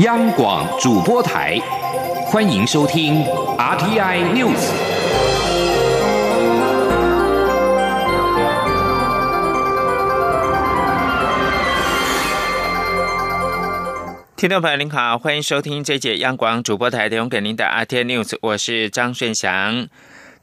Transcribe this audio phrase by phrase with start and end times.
[0.00, 1.56] 央广主播台，
[2.26, 3.24] 欢迎收听
[3.56, 4.72] RTI News。
[14.36, 19.86] 听众朋友您好，欢迎收听这节央广主播台提供给您的 RTI News，我是张顺祥。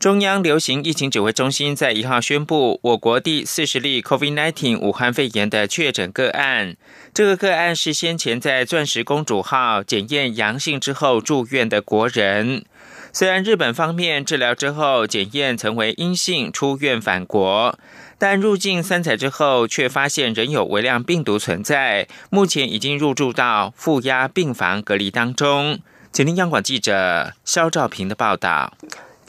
[0.01, 6.75] 中央流行疫情指挥中心在一号宣布，我国第四十例 COVID-19 武汉肺炎的确诊个案。
[7.13, 12.65] 这个个案是先前在钻石公主号检验阳性之后住院的国人。
[13.13, 17.77] 虽然日本方面治疗之后检验成为阴性，出院返国，
[18.17, 25.77] 但入境三采之后却发现仍有微量病毒存在，目前已经入住到负压病房隔离当中。
[26.11, 28.73] 请听央广记者肖兆平的报道。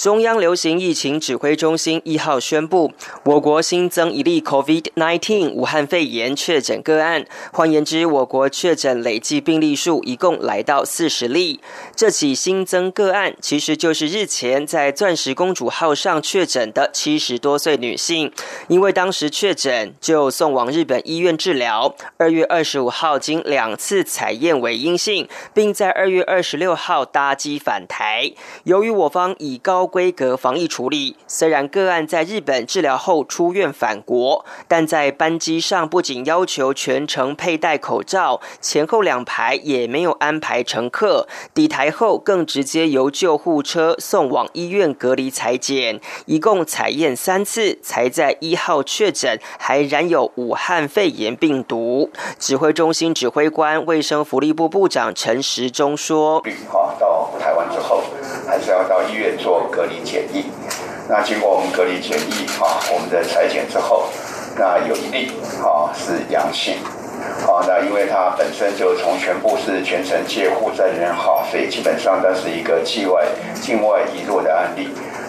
[0.03, 2.91] 中央流行疫情指挥中心一号宣布，
[3.23, 7.25] 我国新增一例 COVID-19 武汉肺炎确诊个案。
[7.53, 11.61] 换言之，我国确诊累计病例数一共来到四十例。
[11.95, 18.33] 这起新增个案其实就是日前在钻石公主号上确诊的七十多岁女性，
[18.67, 21.95] 因为当时确诊就送往日本医院治疗。
[22.17, 28.33] 二月二十五号经两次采验为阴性，并在二月二十六号搭机返台。
[28.65, 41.29] 由于我方以高规格防疫处理，虽然个案在日本治疗后出院返国，但在班机上不仅要求全程佩戴口罩，前后两排也没有安排乘客。
[41.53, 52.11] 抵台后更直接由救护车送往医院隔离裁剪，一共采验三次，才在一号确诊还染有武汉肺炎病毒。
[52.39, 56.43] 指挥中心指挥官、卫生福利部部长陈时中说
[56.99, 58.03] ：“到台湾之后。”
[58.47, 59.62] 还是要到医院做。
[61.13, 64.09] 那经过我们隔离检疫啊，我们的裁剪之后，
[64.57, 65.31] 那有一例
[65.61, 66.77] 啊是阳性。
[67.47, 73.27] 啊，那因为他本身就从全部是全程接护在人哈，所以基本上它是一个境外
[73.61, 74.89] 境外移入的案例。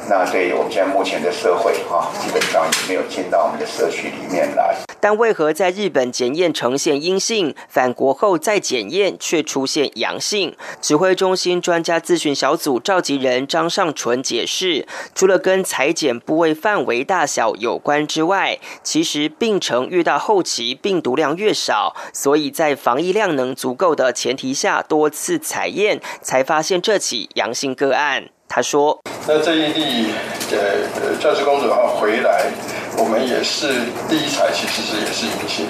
[0.10, 4.93] 那对我们现在目前的社会啊，基本上也没有进到我们的社区里面来。
[5.04, 10.56] 但为何在日本检验呈现阴性，返国后再检验却出现阳性？
[10.80, 28.30] 指挥中心专家咨询小组召集人张尚纯解释，除了跟裁剪部位范围大小有关之外，其实病程越到后期，病毒量越少，所以在防疫量能足够的前提下，多次采验才发现这起阳性个案。
[28.48, 28.98] 他说
[29.28, 30.14] ：“那这一例
[30.52, 32.52] 呃，钻石公主号回来，
[32.98, 33.68] 我们也是
[34.08, 35.66] 第一采其实是也是阴性，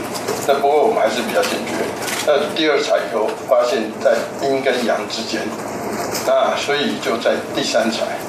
[0.47, 1.72] 那不过我们还是比较警觉。
[2.28, 5.41] 那第二采以后发现，在阴跟阳之间，
[6.28, 8.19] 那所以就在第三采，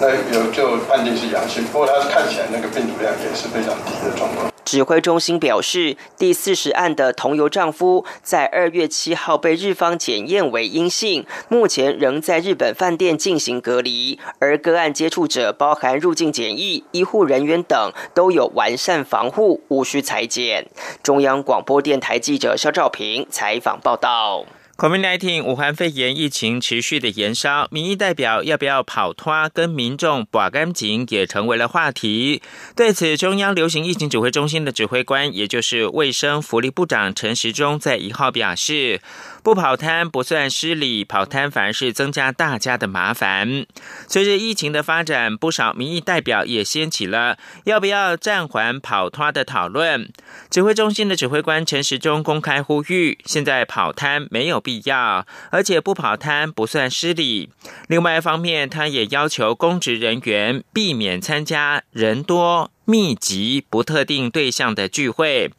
[0.00, 1.64] 那有就判定是阳性。
[1.64, 14.18] 不过它看起来那个病毒量也是非常低的状况。”指挥中心表示，第四十案的同游丈夫在二月七号被日方检验为阴性，目前仍在日本饭店进行隔离。
[14.40, 20.66] 而个案接触者，包含入境检疫、医护人员等，都有完善防护，无需裁剪。
[21.04, 24.44] 中央广播电台记者肖兆平采访报道。
[24.76, 32.42] COVID-19 武汉肺炎疫情持续的延烧，民意代表要不要跑脱，跟民众把干净也成为了话题。
[32.74, 39.00] 对此，中央流行疫情指挥中心的指挥官，也就是卫生福利部长陈时中，在一号表示。
[39.44, 43.66] 不跑摊不算失礼，跑摊反而是增加大家的麻烦。
[44.08, 50.10] 随着疫情的发展，不少民意代表也掀起了要不要暂缓跑摊的讨论。
[50.48, 57.50] 指挥中心的指挥官陈时中公开呼吁，现在跑摊没有必要，而且不跑摊不算失礼。
[57.86, 65.52] 另外一方面，他也要求公职人员避免参加人多密集、不特定对象的聚会。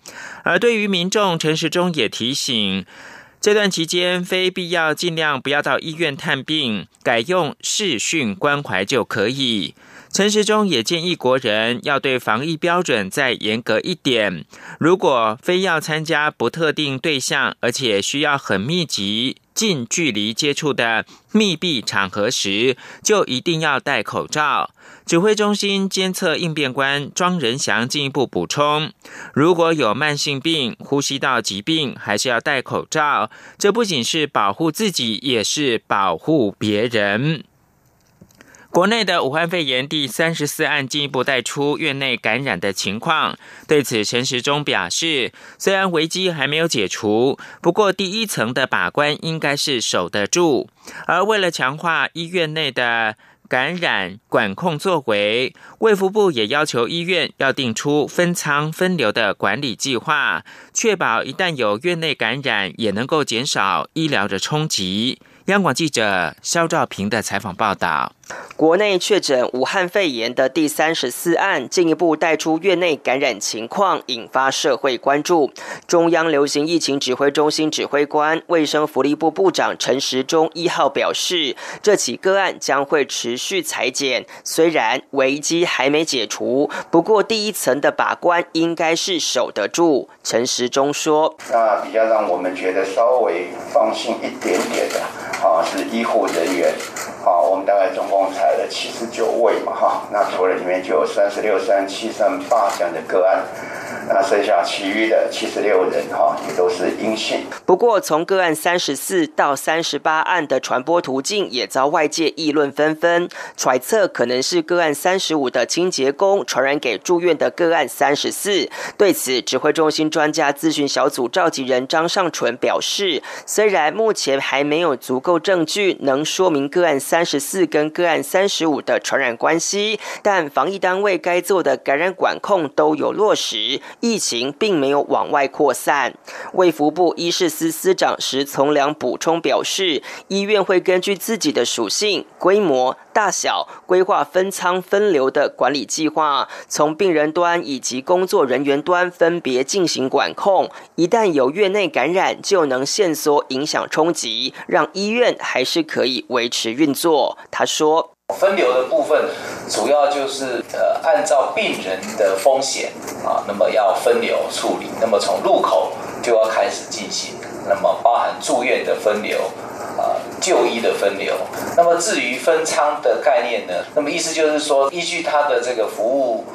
[0.43, 2.83] 而对于民众，陈时中也提醒。
[3.45, 9.75] 这段期间，非必要尽量不要到医院探病，改用视讯关怀就可以。
[10.11, 14.45] 陈时中也建议国人要对防疫标准再严格一点。
[14.79, 19.37] 如果非要参加不特定对象，而且需要很密集。
[19.53, 24.71] 近距离接触的密闭场合时，就一定要戴口罩。
[25.05, 28.91] 指挥中心监测应变官庄仁祥进一步补充：
[29.33, 33.29] 如果有慢性病、呼吸道疾病，还是要戴口罩。
[33.57, 37.43] 这不仅是保护自己，也是保护别人。
[38.71, 43.37] 国内的武汉肺炎第三十四案进一步带出院内感染的情况。
[43.67, 50.67] 对此，陈时中表示，虽然危机还没有解除，不过第一层的把关应该是守得住。
[51.05, 53.15] 而为了强化医院内的
[53.47, 60.43] 感染管控作为，卫福部也要求医院要定出分仓分流的管理计划，
[60.73, 65.19] 确保一旦有院内感染，也能够减少医疗的冲击。
[65.45, 68.13] 央广记者肖兆平的采访报道。
[68.55, 75.51] 国内确诊武汉肺炎的第三十四案，进一步带出院内感染情况，引发社会关注。
[75.85, 84.25] 中央流行疫情指挥中心指挥官、卫生福利部部长陈时中一号表示，这起个案将会持续裁剪。
[84.43, 90.09] 虽然危机还没解除，不过第一层的把关应该是守得住。
[90.23, 95.01] 陈时中说：“那比较让我们觉得稍微放心一点点的，
[95.45, 96.73] 啊，是医护人员。”
[97.25, 103.41] 好，我们大概总共采了七十九位嘛，哈，那除了里面就有三十六、三七、三八这样的个案。
[104.07, 107.41] 那剩下其余的七十六人哈，也都是阴性。
[107.65, 113.27] 不过，从个案三十四到三十八案的传播途径也遭外界议论纷纷，
[113.57, 118.69] 揣测可能是个案三十五的清洁工传染给住院的个案三十四。
[118.97, 133.74] 对此，指挥中心专家咨询小组召集人张尚纯表示，虽然目前还没有足够证据能说明个案三十四跟个案三十五的传染关系，但防疫单位该做的感染管控都有落实。
[133.99, 136.13] 疫情并没有往外扩散。
[136.53, 150.69] 卫福部医事司司长石从良补充表示，医院会根据自己的属性、规模、大小，规划分仓分流的管理计划，从病人端以及工作人员端分别进行管控。
[150.95, 157.37] 一旦有院内感染，就能线索影响冲击，让医院还是可以维持运作。
[157.51, 158.14] 他说。
[158.37, 159.25] 分流的部分，
[159.69, 162.91] 主要就是呃，按照病人的风险
[163.25, 164.87] 啊，那么要分流处理。
[165.01, 167.35] 那么从入口就要开始进行，
[167.67, 169.39] 那么包含住院的分流
[169.97, 171.33] 啊，就医的分流。
[171.77, 176.45] 那么至于分仓的概念呢，那么意思就是说，依据他的这个服务。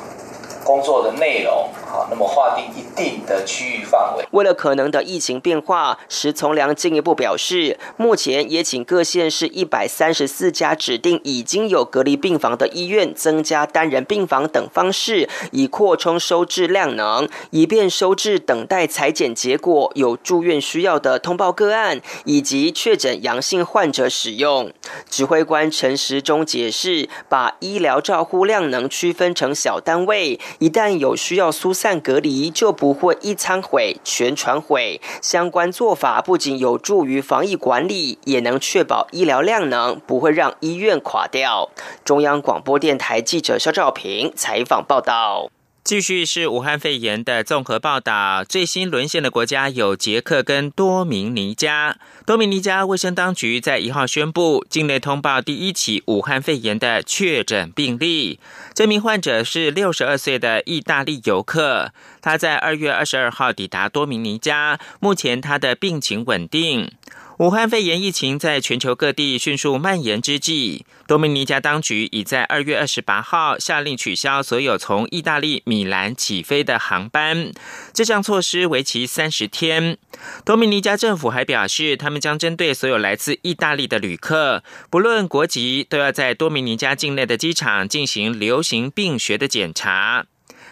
[0.65, 4.25] 工作的内容，好，那么划定一定的区域范围。
[4.33, 24.73] 为了可能的疫情变化，石从良进一步表示，目前也请各县市一百三十四家指定已经有隔离病房的医院，增加单人病房等方式，以扩充收治量能，以便收治等待裁剪结果有住院需要的通报个案，以及确诊阳性患者使用。
[25.09, 30.39] 指挥官陈时中解释，把医疗照护量能区分成小单位。
[30.61, 35.01] 一旦有需要疏散隔离，就不会一餐毁全船毁。
[35.23, 41.71] 相关做法不仅有助于防疫管理，也能确保医疗量能不会让医院垮掉。
[42.05, 45.51] 中央广播电台记者肖兆平采访报道。
[45.83, 48.45] 继续是武汉肺炎的综合报道。
[48.45, 51.97] 最新沦陷的国家有捷克跟多明尼加。
[52.27, 58.39] 多明尼加卫生当局在一号宣布，境内通报第一起武汉肺炎的确诊病例。
[58.75, 66.93] 这名患者是六十二岁的意大利游客，他在二月二十二号抵达多明尼加，目前他的病情稳定。
[67.41, 77.51] 武汉肺炎疫情在全球各地迅速蔓延之际，多米尼加当局已在二月二十八号下令取消所有从意大利米兰起飞的航班。
[77.95, 79.97] 这项措施为期三十天。
[80.45, 90.27] 多米尼加政府还表示，他们将针对所有来自意大利的旅客，不论国籍，都要在多米尼加境内的机场进行流行病学的检查。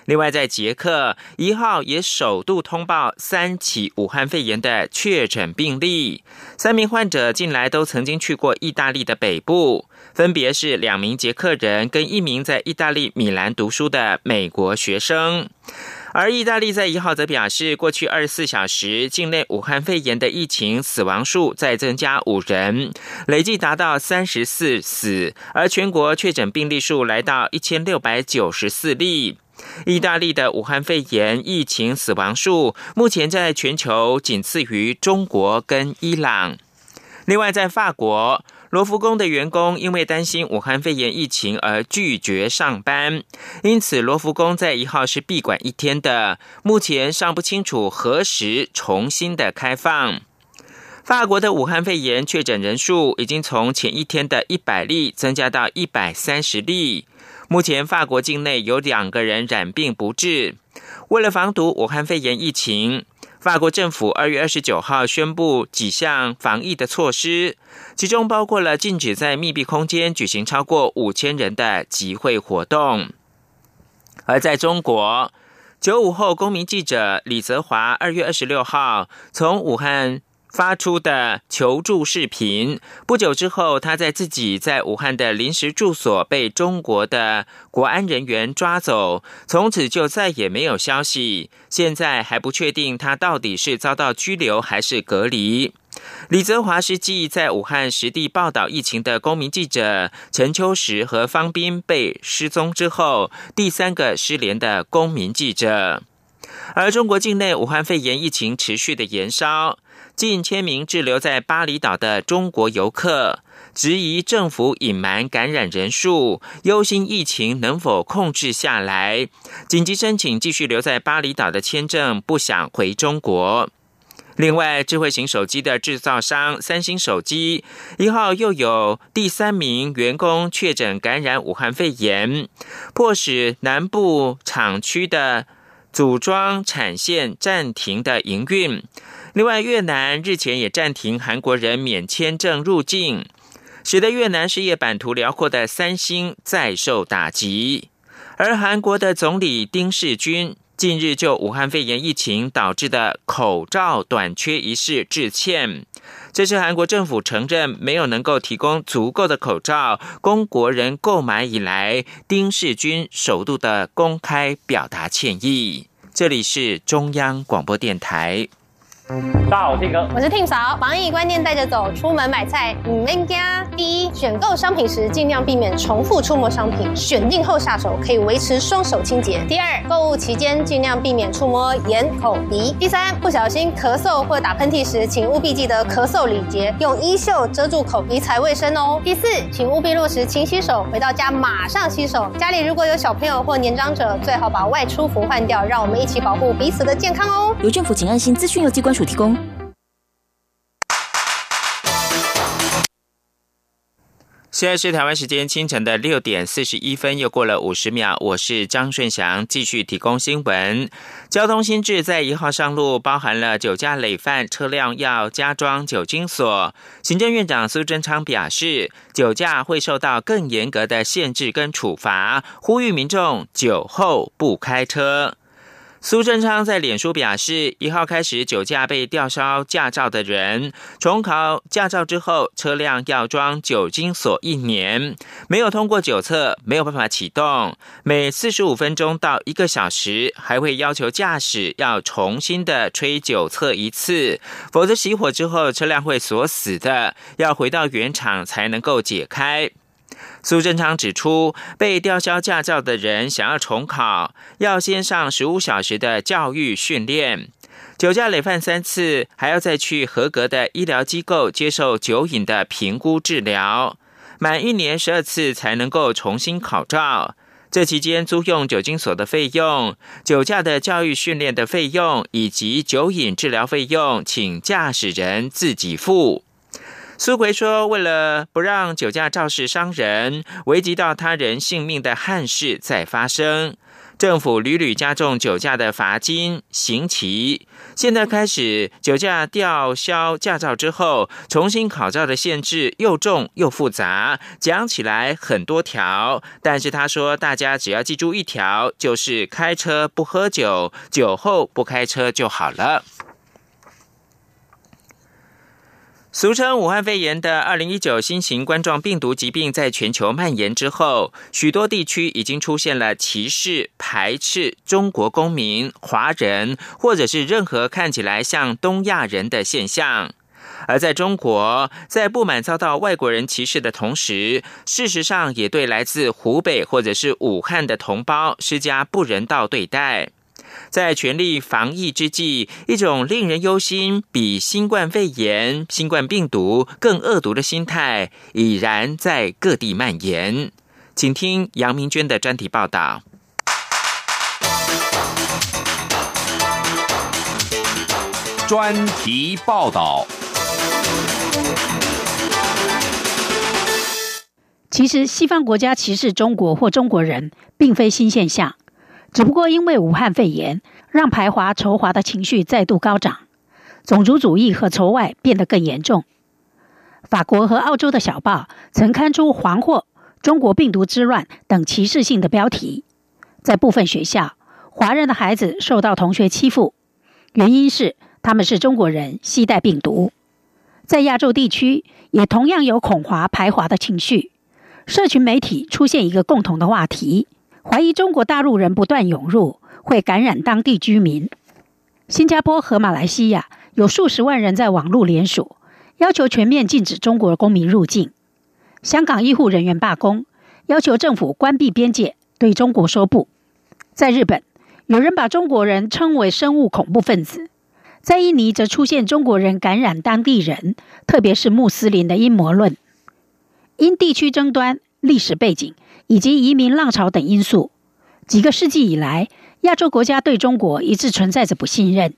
[0.08, 6.24] 另外，在捷克一号也首度通报三起武汉肺炎的确诊病例，
[6.56, 9.84] 三名患者近来都曾经去过意大利的北部，
[10.14, 15.50] 分别是两名捷克人跟一名在意大利米兰读书的美国学生。
[16.14, 22.94] 而意大利在一号则表示，过去二十四小时境内武汉肺炎的疫情死亡数再增加五人，
[23.26, 29.36] 累计达到三十四死，而全国确诊病例数来到一千六百九十四例。
[29.86, 36.56] 意大利的武汉肺炎疫情死亡数目前在全球仅次于中国跟伊朗。
[37.24, 43.22] 另外，在法国，罗浮宫的员工因为担心武汉肺炎疫情而拒绝上班，
[43.62, 50.22] 因此罗浮宫在一号是闭馆一天的，目前尚不清楚何时重新的开放。
[51.04, 57.06] 法国的武汉肺炎确诊人数已经从前一天的一百例增加到一百三十例。
[57.50, 60.56] 目前，法国境内有两个人染病不治。
[61.08, 63.06] 为了防堵武汉肺炎疫情，
[63.40, 67.56] 法国政府二月二十九号宣布几项防疫的措施，
[67.96, 73.08] 其中包括了禁止在密闭空间举行超过五千人的集会活动。
[74.26, 75.32] 而在中国，
[75.80, 80.20] 九五后公民记者李泽华二月二十六号从武汉。
[80.52, 82.80] 发出的求助视频。
[83.06, 91.50] 不久之后，他在自己在武汉的临时住所被中国的国安人员抓走，从此就再也没有消息。
[91.68, 95.72] 现在还不确定他到底是遭到拘留还是隔离。
[96.28, 106.02] 李泽华是继在武汉实地报道疫情的公民记者陈秋实和方斌被失踪之后，第三个失联的公民记者。
[106.74, 109.78] 而中国境内武汉肺炎疫情持续的延烧，
[110.18, 113.38] 近千名滞留在巴厘岛的中国游客
[113.72, 119.28] 质疑政府隐瞒感染人数，忧心疫情能否控制下来，
[119.68, 123.70] 紧急申请继续留在巴厘岛的签证，不想回中国。
[124.34, 127.62] 另外，智慧型手机的制造商三星手机
[127.98, 132.48] 一号又有第三名员工确诊感染武汉肺炎，
[132.92, 135.46] 迫使南部厂区的
[135.92, 138.82] 组装产线暂停的营运。
[139.38, 143.24] 另外，越南日前也暂停韩国人免签证入境，
[143.84, 147.88] 使得越南事业版图辽阔的三星再受打击。
[148.36, 150.56] 而韩国的总理丁世军。
[150.76, 155.84] 近日就武汉肺炎疫情导致的口罩短缺一事致歉，
[156.32, 165.86] 这是韩国政府承认没有能够提供足够的口罩供国人购买以来，丁世军首度的公开表达歉意。
[166.14, 168.48] 这里是中央广播电台。
[169.08, 170.76] 大家好，我是哥，我是 Tim 嫂。
[170.78, 173.38] 防疫观念带着走，出门买菜唔免惊。
[173.74, 179.40] 第一，选购商品时尽量避免重复触摸商品，选定后下手可以维持双手清洁。
[179.48, 182.76] 第二，购物期间尽量避免触摸眼、口、鼻。
[182.78, 189.00] 第三，不小心咳嗽或打喷嚏时，请务必记得咳嗽礼节，用衣袖遮住口鼻才卫生哦。
[189.02, 192.30] 第四，请务必落实勤洗手，回到家马上洗手。
[192.38, 197.56] 家里如果有小朋友或年长者，最好把外出服换掉，让我们一起保护彼此的健康哦。
[197.62, 198.97] 由政府请安心资讯由机关。
[198.98, 199.36] 主提供。
[204.50, 208.16] 现在是台湾时间清晨的六点四十一分，又过了五十秒。
[208.20, 210.90] 我是张顺祥，继续提供新闻。
[211.30, 216.74] 交通新制在一号上路，包含了酒驾累犯车辆要加装酒精锁。
[217.04, 225.36] 行政院长苏贞昌表示，酒驾会受到更严格的限制跟处罚，呼吁民众酒后不开车。
[226.00, 235.16] 苏贞昌在脸书表示，一号开始酒驾被吊销驾照的人，重考驾照之后，车辆要装酒精锁一年，
[235.48, 237.76] 没有通过酒测，没有办法启动。
[238.04, 244.40] 每四十五分钟到一个小时，还会要求驾驶要重新的吹酒测一次，
[244.72, 249.70] 否则熄火之后车辆会锁死的，要回到原厂才能够解开。
[250.48, 257.48] 苏贞昌指出，被吊销驾照的人想要重考，要先上十五小时的教育训练；
[257.98, 263.98] 酒驾累犯三次，还要再去合格的医疗机构接受酒瘾的评估治疗；
[264.38, 267.36] 满一年十二次才能够重新考照。
[267.70, 276.47] 这期间租用酒精锁的费用、酒驾的教育训练的费用以及酒瘾治疗费用，请驾驶人自己付。
[277.20, 283.76] 苏奎说：“为了不让酒驾肇事伤人、危及到他人性命的憾事再发生，
[284.16, 287.66] 政府屡屡加重酒驾的罚金、刑期。
[287.96, 296.40] 现在开始，酒驾吊销驾照之后，重新考照的限制又重又复杂，讲起来很多条。
[296.62, 303.02] 但是他说，大家只要记住一条，就是开车不喝酒，酒后不开车就好了。”
[306.40, 320.32] 俗称武汉肺炎的二零一九新型冠状病毒疾病在全球蔓延之后，许多地区已经出现了歧视、排斥中国公民、华人或者是任何看起来像东亚人的现象。
[320.86, 330.28] 而在中国，在不满遭到外国人歧视的同时，事实上也对来自湖北或者是武汉的同胞施加不人道对待。
[330.90, 340.72] 在全力防疫之际，一种令人忧心、比新冠肺炎、新冠病毒更恶毒的心态已然在各地蔓延。
[341.14, 343.22] 请听杨明娟的专题报道。
[348.66, 350.26] 专题报道。
[354.90, 358.74] 其实，西方国家歧视中国或中国人，并非新现象。
[359.32, 360.80] 只不过因为武汉肺炎，
[361.10, 363.38] 让排华仇华的情绪再度高涨，
[364.04, 366.24] 种族主义和仇外变得更严重。
[367.24, 370.06] 法国和澳洲的小报曾刊出“黄祸
[370.40, 373.04] ”“中国病毒之乱”等歧视性的标题。
[373.62, 374.54] 在部分学校，
[374.90, 376.94] 华人的孩子受到同学欺负，
[377.52, 380.32] 原因是他们是中国人，携带病毒。
[381.04, 384.52] 在亚洲地区也同样有恐华排华的情绪。
[385.06, 387.46] 社群媒体出现一个共同的话题，
[387.90, 391.48] 怀疑中国大陆人不断涌入会感染当地居民。
[392.28, 395.76] 新加坡和马来西亚有数十万人在网络联署，
[396.18, 398.30] 要求全面禁止中国公民入境。
[399.02, 400.44] 香港医护人员罢工，
[400.86, 403.48] 要求政府关闭边界，对中国说不。
[404.12, 404.62] 在日本，
[405.06, 407.70] 有人把中国人称为生物恐怖分子。
[408.20, 410.94] 在印尼则出现中国人感染当地人，
[411.26, 412.96] 特别是穆斯林的阴谋论。
[413.96, 415.94] 因地区争端、历史背景
[416.28, 417.90] 以及移民浪潮等因素，
[418.46, 419.48] 几个世纪以来，
[419.80, 422.34] 亚洲国家对中国一直存在着不信任。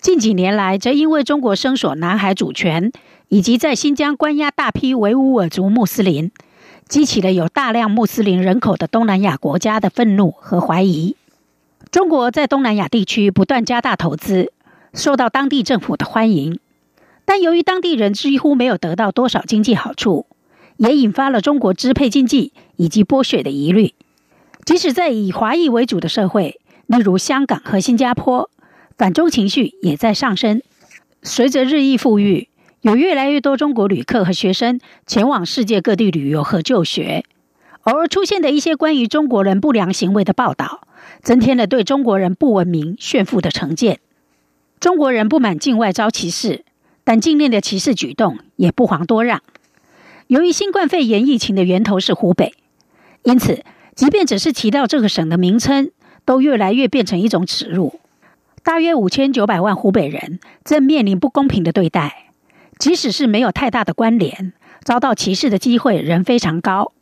[0.00, 2.92] 近几年来，则因为中国声索南海主权
[3.28, 6.32] 以及在新疆关押大批维吾尔族穆斯林，
[6.88, 11.16] 激起了有大量穆斯林人口的东南亚国家的愤怒和怀疑。
[11.92, 14.52] 中国在东南亚地区不断加大投资，
[14.92, 16.58] 受到当地政府的欢迎，
[17.24, 20.26] 但由于当地人几乎没有得到多少经济好处。
[20.76, 23.94] 也引发了中国支配经济以及剥削的疑虑。
[24.64, 28.48] 即使在以华裔为主的社会，例如香港和新加坡，
[28.96, 30.62] 反中情绪也在上升。
[31.22, 32.48] 随着日益富裕，
[32.80, 37.24] 有越来越多中国旅客和学生前往世界各地旅游和就学。
[37.82, 40.88] 偶尔出现的一些关于中国人不良行为的报道，
[41.22, 44.00] 增添了对中国人不文明、炫富的成见。
[44.80, 46.64] 中国人不满境外遭歧视，
[47.04, 49.42] 但境内的歧视举动也不遑多让。
[50.26, 52.54] 由于新冠肺炎疫情的源头是湖北，
[53.24, 53.62] 因此，
[53.94, 55.90] 即便只是提到这个省的名称，
[56.24, 58.00] 都越来越变成一种耻辱。
[58.62, 62.30] 大约五千九百万湖北人正面临不公平的对待，
[62.78, 66.92] 即使是没有太大的关联，遭到歧视的机会仍非常高。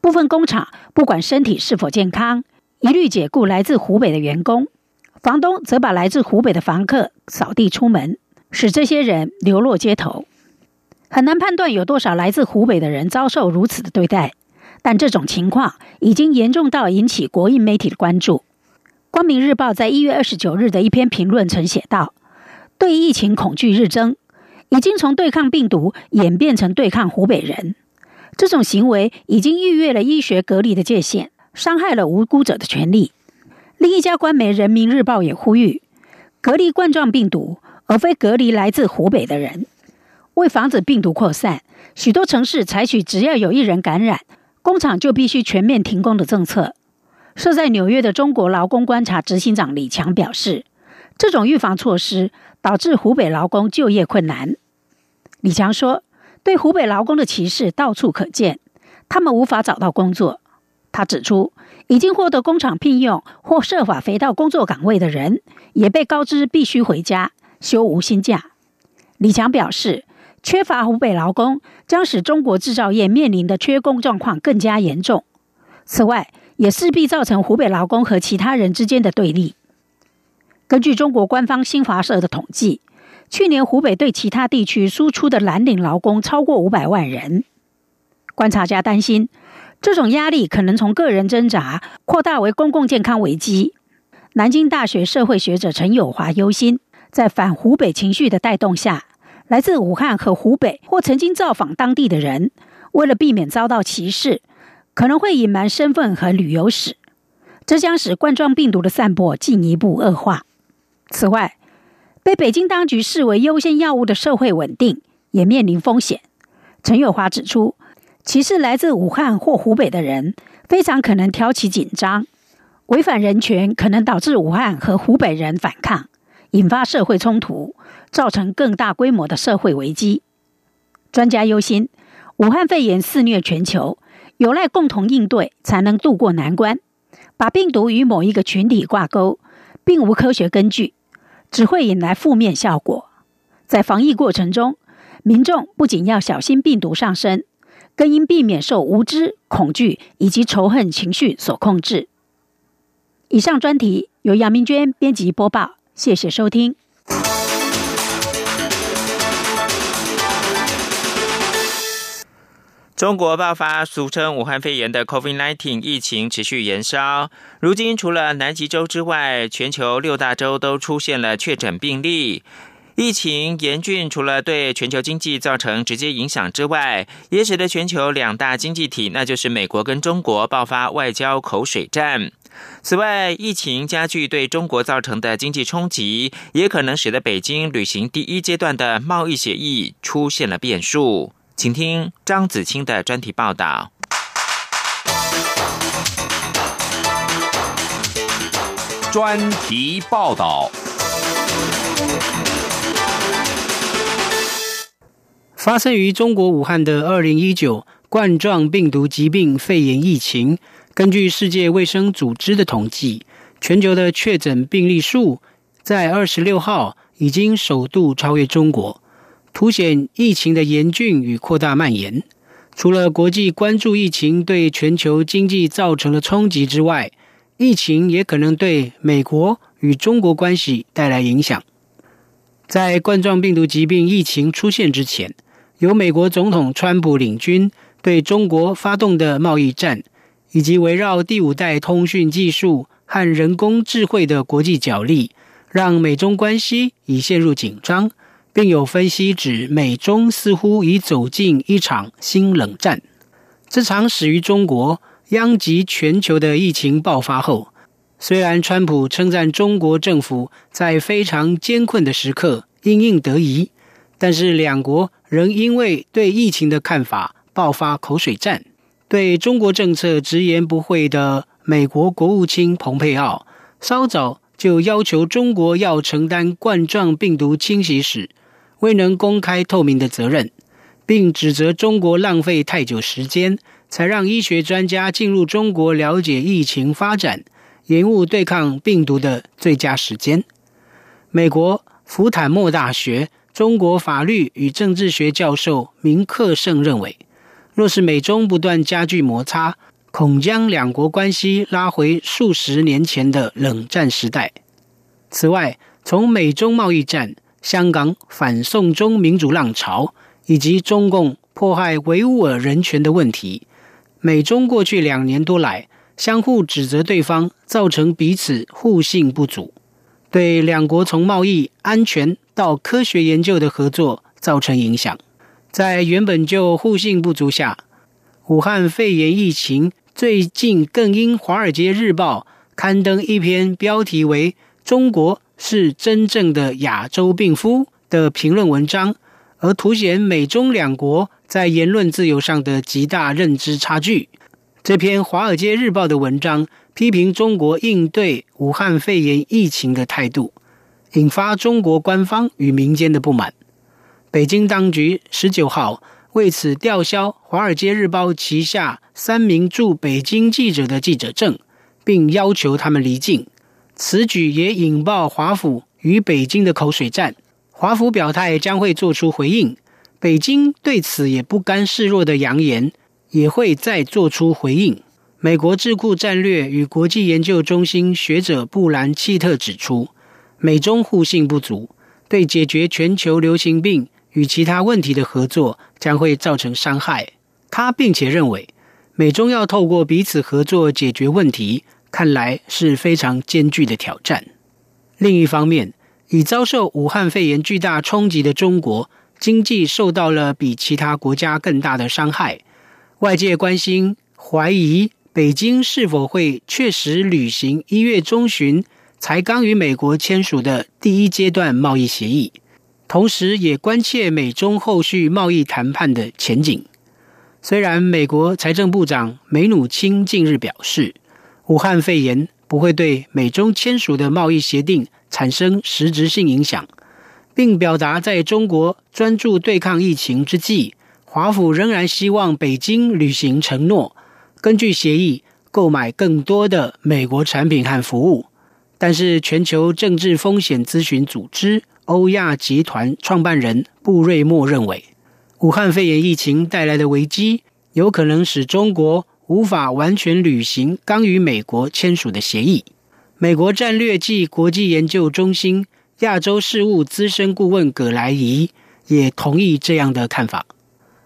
[0.00, 2.42] 部分工厂不管身体是否健康，
[2.80, 4.68] 一律解雇来自湖北的员工，
[5.22, 8.16] 房东则把来自湖北的房客扫地出门，
[8.50, 10.24] 使这些人流落街头。
[11.16, 14.34] 很难判断有多少来自湖北的人遭受如此的对待，
[14.82, 18.42] 但这种情况已经严重到引起国营媒体的关注。
[19.10, 22.12] 光明日报在一月二十九日的一篇评论曾写道
[22.76, 24.16] ：“对疫情恐惧日增，
[24.68, 27.74] 已经从对抗病毒演变成对抗湖北人。
[28.36, 33.12] 这种行为已经逾越了医学隔离的界限，伤害了无辜者的权利。”
[33.80, 35.80] 另一家官媒人民日报也呼吁
[36.42, 39.64] ：“隔离冠状病毒，而非隔离来自湖北的人。”
[40.36, 41.62] 为防止病毒扩散，
[41.94, 44.20] 许多城市采取只要有一人感染，
[44.60, 46.74] 工厂就必须全面停工的政策。
[47.34, 50.66] 设在纽约的中国劳工观察执行长李强表示，
[51.16, 54.56] 这种预防措施导致湖北劳工就业困难。
[55.40, 56.02] 李强说
[56.44, 58.58] ：“对湖北劳工的歧视到处可见，
[59.08, 60.42] 他们无法找到工作。”
[60.92, 61.54] 他指出，
[61.86, 65.40] 已经获得工厂聘用或设法回到工作岗位的人，
[65.72, 68.50] 也被告知必须回家休无薪假。
[69.16, 70.04] 李强表示。
[70.46, 75.24] 缺乏湖北劳工将使中国制造业面临的缺工状况更加严重。
[75.84, 79.56] 此外，也势必造成湖北劳工和其他人之间的对立。
[80.68, 82.80] 根据中国官方新华社的统计，
[83.28, 87.42] 去年湖北对其他地区输出的蓝领劳工超过五百万人。
[88.36, 89.28] 观察家担心，
[89.82, 93.74] 这种压力可能从个人挣扎扩大为公共健康危机。
[94.34, 96.78] 南京大学社会学者陈友华忧心，
[97.10, 99.05] 在反湖北情绪的带动下。
[99.48, 102.50] 来自武汉和湖北或曾经造访当地的人，
[102.92, 104.42] 为了避免遭到歧视，
[104.92, 106.96] 可能会隐瞒身份和旅游史，
[107.64, 110.42] 这将使冠状病毒的散播进一步恶化。
[111.10, 111.56] 此外，
[112.24, 116.20] 被北京当局视为优先药物的社会稳定也面临风险。
[116.82, 117.76] 陈友华指出，
[118.24, 120.34] 歧视来自武汉或湖北的人，
[120.68, 122.26] 非常可能挑起紧张，
[122.86, 126.08] 违反人权，可能导致武汉和湖北人反抗，
[126.50, 127.76] 引发社会冲突。
[128.10, 130.22] 造成更大规模的社会危机。
[131.12, 131.88] 专家忧心，
[132.36, 133.98] 武汉肺炎肆虐全球，
[134.36, 136.78] 有赖共同应对才能渡过难关。
[137.36, 139.38] 把病毒与某一个群体挂钩，
[139.84, 140.94] 并无科学根据，
[141.50, 143.08] 只会引来负面效果。
[143.66, 144.76] 在防疫过程中，
[145.22, 147.44] 民众不仅要小心病毒上升，
[147.94, 152.08] 更应避免受无知、恐惧以及仇恨情绪所控制。
[153.28, 156.76] 以上专题由杨明娟编辑播报，谢谢收听。
[162.96, 167.30] 中国爆发俗称武汉肺炎的 COVID-19 疫情持续延烧，
[167.60, 172.42] 如今除了南极洲之外，全球六大洲都出现了确诊病例。
[172.94, 182.32] 疫情严峻，除了对全球经济造成直接影响之外，也使得全球两大经济体，那就是美国跟中国爆发外交口水战。
[182.82, 191.34] 此外，疫情加剧对中国造成的经济冲击，也可能使得北京履行第一阶段的贸易协议出现了变数。
[191.56, 193.90] 请听张子清的专题报道。
[199.10, 200.70] 专题报道。
[205.56, 210.58] 发生于中国武汉的二零一九冠状病毒疾病肺炎疫情，
[210.92, 213.24] 根据世界卫生组织的统计，
[213.62, 215.40] 全球的确诊病例数
[215.82, 219.00] 在二十六号已经首度超越中国，
[219.56, 222.22] 凸显疫情的严峻与扩大蔓延。
[222.74, 227.10] 除了国际关注疫情对全球经济造成的冲击之外，
[227.56, 231.62] 疫情也可能对美国与中国关系带来影响。
[232.68, 235.34] 在冠状病毒疾病疫情出现之前，
[235.78, 237.70] 由美国总统川普领军
[238.02, 240.02] 对中国发动的贸易战，
[240.52, 245.30] 以及围绕第五代通讯技术和人工智慧的国际角力，
[245.70, 248.10] 让美中关系已陷入紧张，
[248.56, 253.02] 并有分析指美中似乎已走进一场新冷战。
[253.68, 257.68] 这场始于中国、殃及全球的疫情爆发后，
[258.18, 263.70] 虽然川普称赞中国政府在非常艰困的时刻应应得宜，
[264.16, 265.12] 但是两国。
[265.28, 268.64] 仍因为对疫情的看法爆发口水战，
[269.06, 273.44] 对中国政策直言不讳的美国国务卿蓬佩奥，
[273.80, 278.30] 稍早就要求中国要承担冠状病毒侵袭时
[278.80, 280.50] 未能公开透明的责任，
[281.04, 283.58] 并指责中国浪费太久时间，
[283.88, 287.44] 才让医学专家进入中国了解疫情发展，
[287.86, 290.44] 延误对抗病毒的最佳时间。
[291.30, 293.28] 美国福坦莫大学。
[293.56, 297.16] 中国法律与政治学教授明克胜认为，
[297.72, 299.78] 若是美中不断加剧摩擦，
[300.10, 304.52] 恐将两国关系拉回数十年前的冷战时代。
[305.30, 307.34] 此外，从美中贸易战、
[307.66, 310.14] 香港反送中民主浪潮
[310.46, 313.66] 以及中共迫害维吾尔人权的问题，
[314.20, 319.72] 美中过去两年多来相互指责对方，造成彼此互信不足，
[320.30, 322.36] 对两国从贸易、安全。
[322.54, 325.18] 到科学研究的合作造成影响，
[325.72, 327.76] 在原本就互信不足下，
[328.46, 339.14] 武汉肺炎疫情最近更因《华尔街日报》刊登一篇标题为“中国是真正的亚洲病夫”的评论文章，
[339.58, 344.28] 而凸显美中两国在言论自由上的极大认知差距。
[344.82, 350.52] 这篇《华尔街日报》的文章批评中国应对武汉肺炎疫情的态度。
[351.12, 353.54] 引发中国官方与民间的不满。
[354.30, 361.58] 北京当局十九号为此吊销《华尔街日报》旗下三名驻北京记者的记者证，
[362.04, 363.46] 并要求他们离境。
[363.96, 367.34] 此举也引爆华府与北京的口水战。
[367.70, 369.76] 华府表态将会做出回应，
[370.20, 372.92] 北京对此也不甘示弱的扬言，
[373.30, 375.02] 也会再做出回应。
[375.40, 380.08] 美国智库战略与国际研究中心学者布兰契特指出。
[380.58, 381.90] 美中互信不足，
[382.28, 387.28] 对解决全球流行病与其他问题的合作将会造成伤害。
[387.70, 388.68] 他并且认为，
[389.14, 394.46] 美中要透过彼此合作解决问题，看来是非常艰巨的挑战。
[395.18, 395.92] 另一方面，
[396.28, 402.60] 已遭受武汉肺炎巨大冲击的中国经济受到了比其他国家更大的伤害。
[403.20, 408.84] 外界关心、怀疑北京是否会确实履行一月中旬。
[409.18, 412.52] 才刚与美国签署的第一阶段贸易协议，
[413.08, 416.84] 同时也关切美中后续贸易谈判的前景。
[417.62, 421.14] 虽然美国财政部长梅努钦近日表示，
[421.66, 426.86] 武汉肺炎不会对美中签署的贸易协定产生实质性影响，
[427.54, 434.14] 并表达在中国专注对抗疫情之际，华府仍然希望北京履行承诺，
[434.60, 438.46] 根据协议购买更多的美国产品和服务。
[438.98, 445.04] 但是，全球政治风险咨询组织欧亚集团创办人布瑞默认为，
[445.58, 452.84] 武汉肺炎疫情带来的危机有可能使中国无法完全履行刚与美国签署的协议。
[453.38, 455.86] 美国战略暨国际研究中心
[456.20, 458.70] 亚洲事务资深顾问葛莱仪
[459.08, 460.66] 也同意这样的看法，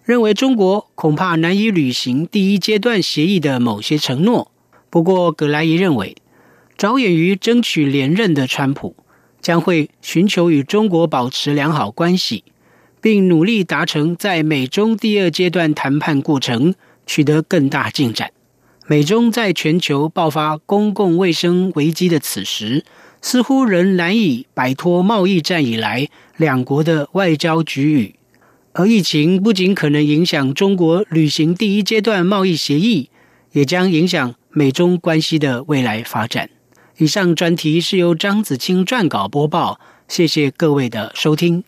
[0.05, 4.51] 认为中国恐怕难以履行第一阶段协议的某些承诺。
[4.91, 6.17] 不过，葛莱仪认为。
[6.77, 8.97] 着眼于争取连任的川普，
[9.43, 12.43] 将会寻求与中国保持良好关系，
[13.03, 16.75] 并努力达成在美中第二阶段谈判过程
[17.11, 18.31] 取得更大进展。
[18.87, 22.85] 美中在全球爆发公共卫生危机的此时，
[23.21, 28.15] 似乎仍难以摆脱贸易战以来两国的外交局域，
[28.75, 33.11] 而疫情不仅可能影响中国履行第一阶段贸易协议，
[33.51, 36.49] 也将影响美中关系的未来发展。
[36.99, 41.65] 以上专题是由张子清撰稿播报，谢谢各位的收听。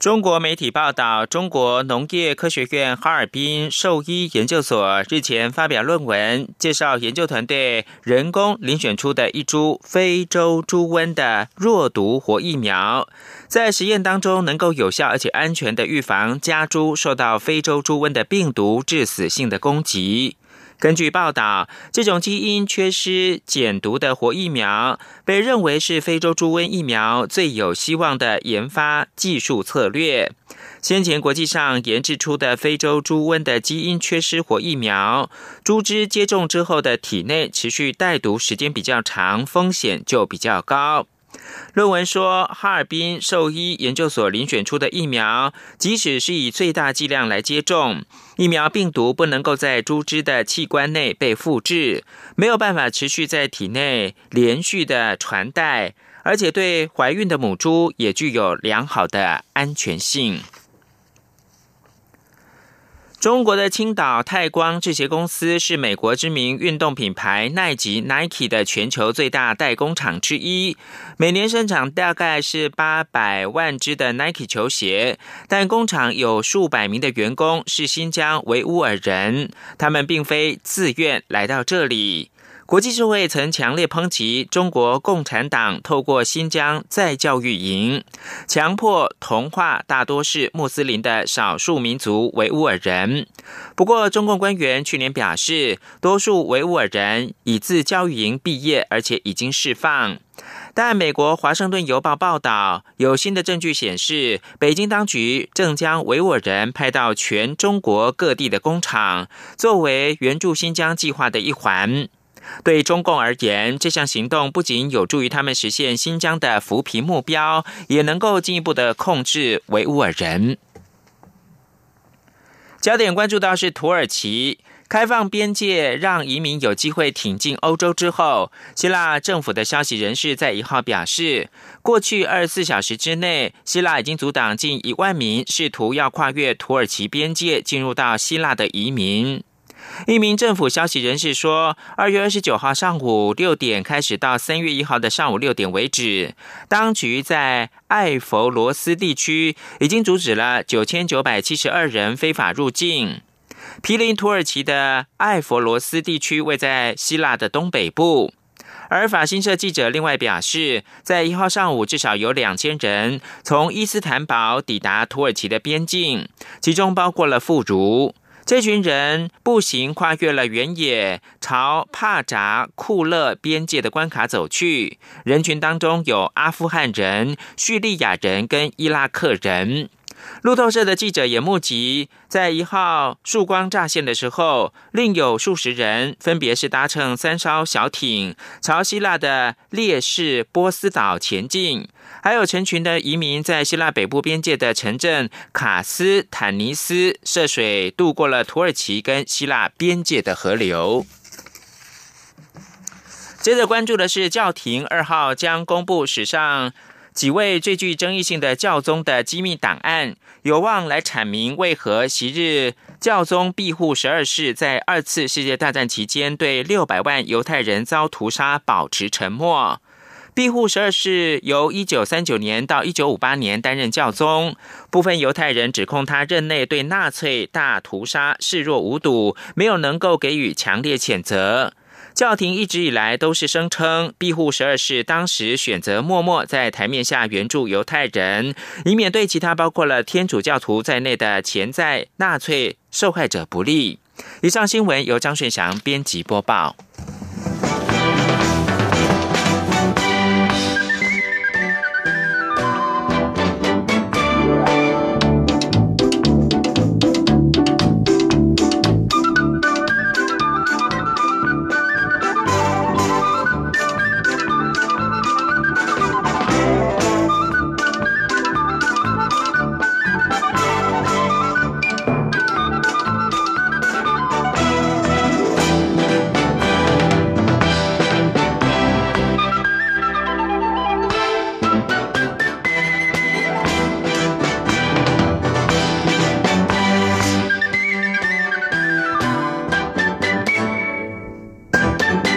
[0.00, 13.06] 中国媒体报道，中国农业科学院哈尔滨兽医研究所日前发表论文，介绍研究团队人工遴选出的一株非洲猪瘟的弱毒活疫苗，
[13.46, 20.38] 在实验当中能够有效而且安全的预防家猪受到非洲猪瘟的病毒致死性的攻击。
[20.80, 30.32] 根据报道，这种基因缺失减毒的活疫苗被认为是非洲猪瘟疫苗最有希望的研发技术策略。
[30.80, 35.30] 先前国际上研制出的非洲猪瘟的基因缺失活疫苗，
[35.62, 41.06] 猪只接种之后的体内持续带毒时间比较长，风险就比较高。
[41.74, 48.04] 论文说，哈尔滨兽医研究所遴选出的疫苗，即使是以最大剂量来接种，
[48.36, 60.40] 疫苗病毒不能够在猪只的器官内被复制，没有办法持续在体内连续的传代，而且对怀孕的母猪也具有良好的安全性。
[63.20, 70.74] 中国的青岛泰光制鞋公司是美国知名运动品牌耐吉 （Nike） 的全球最大代工厂之一，
[71.18, 75.18] 每年生产大概是八百万只的 Nike 球鞋。
[75.46, 82.30] 但工厂有数百名的员工是新疆维吾尔人，他们并非自愿来到这里。
[82.70, 88.04] 国际社会曾强烈抨击中国共产党透过新疆再教育营，
[88.46, 93.26] 强迫同化大多是穆斯林的少数民族维吾尔人。
[93.74, 100.18] 不过，中共官员去年表示，多数维吾尔人已自教育营毕业，而且已经释放。
[100.72, 109.26] 但美国《华盛顿邮报》报道，有新的证据显示，北京当局正将维吾尔人派到全中国各地的工厂，
[109.58, 112.08] 作为援助新疆计划的一环。
[112.64, 120.58] 对中共而言，这项行动不仅有助于他们实现新疆的扶贫目标，也能够进一步的控制维吾尔人。
[122.80, 124.58] 焦点关注到是土耳其
[124.88, 131.50] 开放边界，让移民有机会挺进欧洲之后，希腊政府的消息人士在一号表示，
[131.82, 139.44] 过去二十四小时之内，希腊已经阻挡近一万名试图要跨越土耳其边界进入到希腊的移民。
[140.06, 146.34] 一名政府消息人士说，二月二十九号上午六点开始到三月一号的上午六点为止，
[146.68, 153.20] 当局在艾佛罗斯地区已经阻止了九千九百七十二人非法入境。
[153.82, 158.32] 毗邻土耳其的艾佛罗斯地区位在希腊的东北部，
[158.88, 166.28] 而法新社记者另外表示，在一号上午至少有两千人从伊斯坦堡抵达土耳其的边境，
[166.60, 168.14] 其中包括了妇孺。
[168.50, 174.98] 这群人步行跨越了原野，朝帕扎库勒边界的关卡走去。
[175.24, 179.88] 人群当中有阿富汗人、叙利亚人跟伊拉克人。
[180.42, 191.88] 路透社的记者也目击，在一号曙光乍现的时候，另有数十人，分别是搭乘三艘小艇，朝希腊的烈士波斯岛前进；
[192.22, 201.04] 还有成群的移民在希腊北部边界的城镇卡斯坦尼斯涉水渡过了土耳其跟希腊边界的河流。
[203.40, 206.72] 接着关注的是，教廷二号将公布史上。
[207.12, 219.80] 几位最具争议性的教宗的机密档案，有望来阐明为何昔日教宗庇护十二世在二次世界大战期间对六百万犹太人遭屠杀保持沉默。
[220.32, 224.54] 庇护十二世由一九三九年到一九五八年担任教宗，
[224.88, 231.74] 部分犹太人指控他任内对纳粹大屠杀视若无睹，没有能够给予强烈谴责。
[232.14, 243.98] 教廷一直以来都是声称，庇护十二世当时选择默默在台面下援助犹太人，以免对其他包括了天主教徒在内的潜在纳粹受害者不利。
[244.42, 246.76] 以上新闻由张顺祥编辑播报。